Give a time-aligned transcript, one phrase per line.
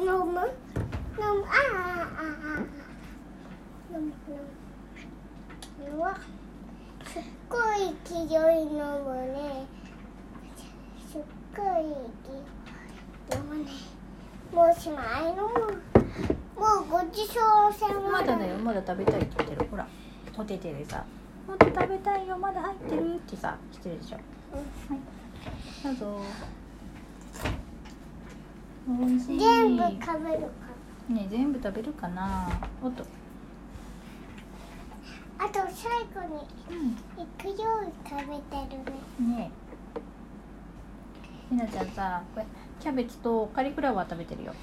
[0.00, 0.12] 飲む？
[0.12, 0.36] 飲む。
[0.36, 0.44] あー
[1.18, 2.28] あーあー。
[2.28, 4.06] あー飲む。
[4.28, 6.18] 飲むうわ。
[7.06, 8.72] すっごい勢い飲
[9.04, 9.66] むね。
[11.10, 11.20] すっ
[11.56, 11.64] ごい
[12.24, 13.70] 勢い飲むね。
[14.52, 15.34] もうしまい。
[15.34, 15.54] のも
[16.82, 17.32] うごちそ
[17.68, 18.10] うさま。
[18.10, 18.58] まだだよ。
[18.58, 19.66] まだ食べたいって言ってる。
[19.70, 19.86] ほら
[20.36, 21.04] お手手でさ。
[21.46, 22.36] まだ食べたいよ。
[22.36, 24.18] まだ入ってるってさしてるでしょ。
[25.82, 25.96] うん。
[25.96, 26.20] どうぞ
[28.86, 30.48] 全部食べるか。
[31.08, 32.48] ね全部食べるかな。
[32.82, 33.04] おっと。
[35.38, 36.96] あと最後にうん。
[37.16, 38.78] 行くように食べてる
[39.18, 39.36] ね。
[39.36, 40.00] ねえ。
[41.48, 42.46] ひなちゃんさこれ
[42.80, 44.54] キャベツとカリフラワー食べてるよ。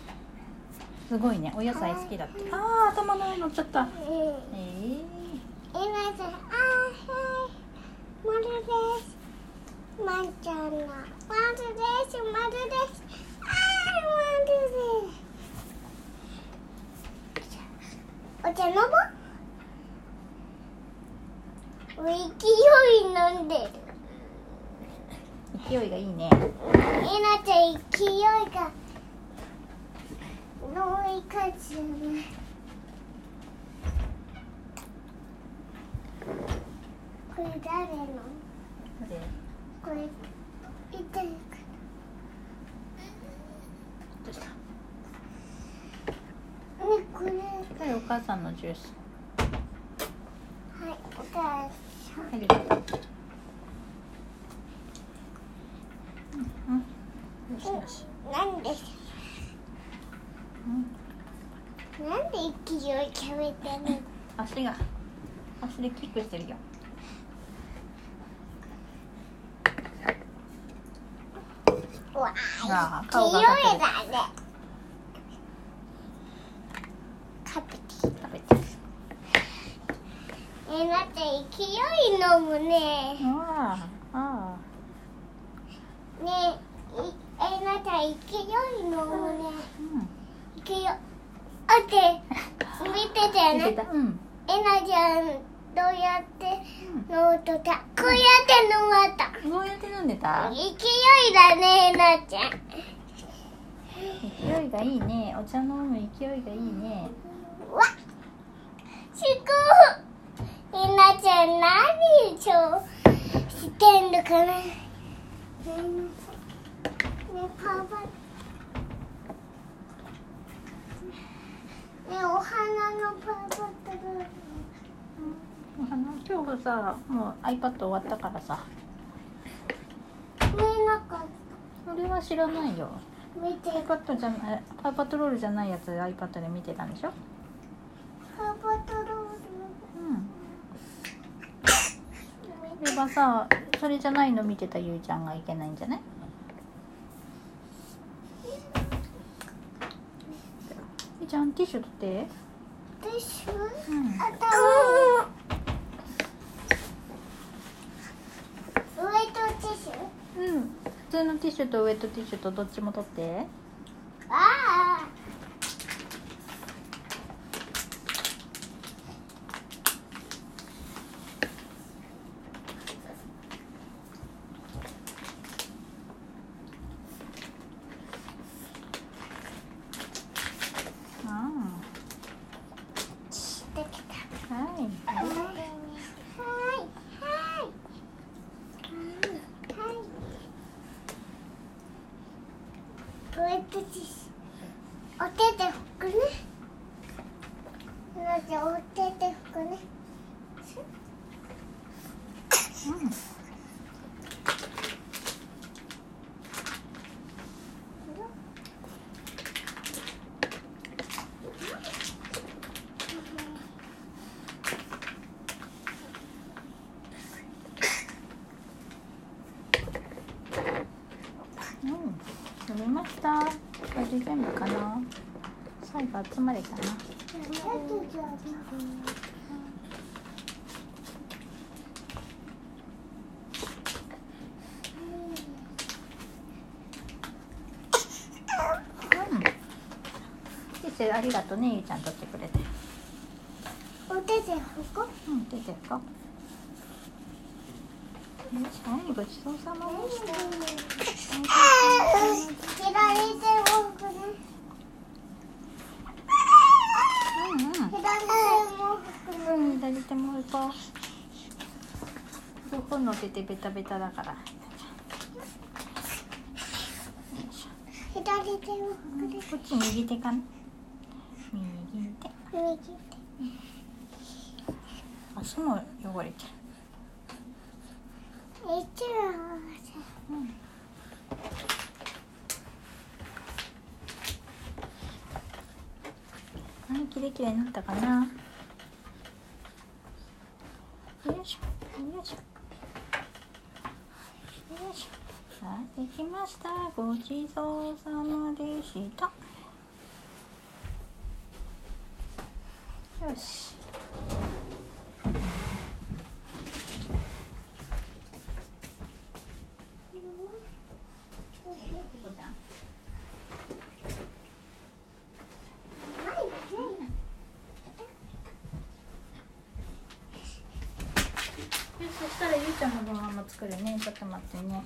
[1.09, 1.53] すごいね。
[1.55, 2.41] お野菜好きだって。
[2.51, 3.81] あー頭の上乗っちゃった。
[3.81, 3.87] うん。
[3.87, 3.91] え
[5.75, 5.83] えな
[6.15, 8.47] さん、あーはい、まるで
[9.03, 9.17] す。
[10.05, 10.81] まんちゃんの、まるで
[12.09, 13.22] す、まるです。
[18.45, 18.81] お茶飲む
[22.03, 23.61] 勢い飲んでる。
[25.69, 26.35] ー、勢いがいいねえ
[27.21, 28.21] なちゃん、勢い
[28.53, 28.71] が、
[30.67, 30.75] 飲
[31.15, 31.79] みかつね。
[37.35, 38.05] これ誰の？
[39.09, 39.19] で
[39.83, 40.07] これ
[40.91, 41.21] 痛いか
[44.23, 44.51] どうしたね
[47.13, 47.31] これ
[47.83, 48.79] はこれお母さんのジュース。
[48.79, 48.89] い
[51.19, 52.83] お母さんありがとう
[56.67, 56.83] うんうん。
[57.55, 58.05] よしよし。
[58.31, 58.69] なんで
[61.99, 62.09] うん。
[62.09, 63.99] なんで勢い食べてる
[64.37, 64.75] 足が
[65.61, 66.55] 足でキックしてるよ。
[72.13, 72.33] のわ
[72.69, 73.69] あーー顔がかける。
[73.71, 74.43] 勢いだね
[77.43, 78.55] カプティ食べて
[80.75, 81.67] えなちゃん勢い
[82.15, 83.15] 飲むね。
[83.21, 83.77] あ
[84.11, 84.57] ああ
[86.23, 86.27] ね
[86.97, 87.03] えい
[87.37, 88.41] えなちゃん勢い
[88.81, 89.43] 飲むね。
[89.45, 90.09] あうん
[90.63, 90.95] 勢いあっ
[91.85, 91.93] て
[92.83, 93.73] 見ててね。
[93.73, 93.83] た。
[93.91, 94.19] うん。
[94.47, 95.25] えなちゃん
[95.75, 96.45] どうやって
[97.09, 97.75] 飲むとた？
[97.95, 99.21] こうやって飲まった。
[99.47, 100.49] どうやって飲んでた？
[100.49, 100.65] 勢い
[101.33, 102.51] だねえなちゃん。
[104.39, 105.35] 勢いがいいね。
[105.39, 107.09] お茶飲む勢いがいいね。
[107.71, 107.83] わ
[109.13, 109.35] すごい
[110.75, 111.59] えなちゃん
[112.45, 112.81] 何そう
[113.49, 114.57] してんのかな。
[114.57, 114.63] ね
[117.57, 118.07] パパね
[122.11, 123.63] えお花のパパと
[125.79, 125.95] お花
[126.27, 128.59] 今日さもう iPad 終わったからさ。
[130.39, 131.25] 見えなかっ
[131.85, 132.89] それは知らないよ。
[133.41, 133.69] た見て。
[133.69, 137.11] iPad じゃないパイパトロールじゃないやつ iPad で見てたんでしょ？
[138.37, 139.05] パパとロー
[139.97, 140.29] うん
[142.83, 143.47] ルそれはさ
[143.79, 145.99] それじゃないの見てたゆいちゃんがいけないんじゃない？
[151.21, 152.27] ゆいちゃんティッシュ取って。
[153.01, 154.47] ティッシュうん頭
[159.09, 160.61] ウエットティッシュうん。
[160.61, 160.67] 普
[161.11, 163.45] 通のティッシュとウェットティッシュとどっちも取って
[164.29, 165.03] あああ
[183.75, 184.13] できた
[184.51, 185.57] あはいはいはいはい
[189.73, 189.95] はい
[193.35, 196.13] ウエットティッシュお手で拭くね
[198.23, 198.65] なぜお
[198.95, 199.77] 手で拭くね
[200.75, 200.83] うん
[221.83, 221.89] うん、
[222.67, 223.39] 食べました。
[223.39, 223.45] こ
[223.97, 224.99] れで全部かな。
[225.81, 226.77] 最後集まれたな。
[241.11, 242.59] ありがとうねゆうちゃん取ってくれて。
[244.09, 244.59] お手手拭
[244.93, 245.31] こう。
[245.31, 245.95] ん手手拭こ
[248.55, 250.25] はいごちそうさまでした。
[251.43, 253.41] 切られて
[253.97, 254.13] くね。
[257.49, 257.71] うんうん。
[257.73, 258.29] 左手
[258.77, 259.41] もほくね。
[259.77, 260.21] 左手も
[262.71, 264.35] 拭くのてベタベタだから。
[268.13, 268.23] 左
[268.59, 270.37] 手こっち右手かな。
[271.53, 271.61] 右
[272.19, 272.91] 手右手
[275.35, 276.49] 足も汚れてる
[278.65, 278.69] 一
[279.03, 279.07] 応
[280.29, 280.37] うん
[286.89, 288.27] はい、きれいきれいになったかな？
[291.25, 292.35] よいしょ、よいしょ。
[294.83, 295.09] よいしょ。
[295.59, 295.67] さあ、
[295.99, 296.69] できました。
[296.95, 299.31] ごちそうさまでした。
[303.23, 303.73] よし。
[322.19, 323.97] そしたらゆうちゃんの分ママ作るね。
[324.01, 324.83] ちょっと待ってね。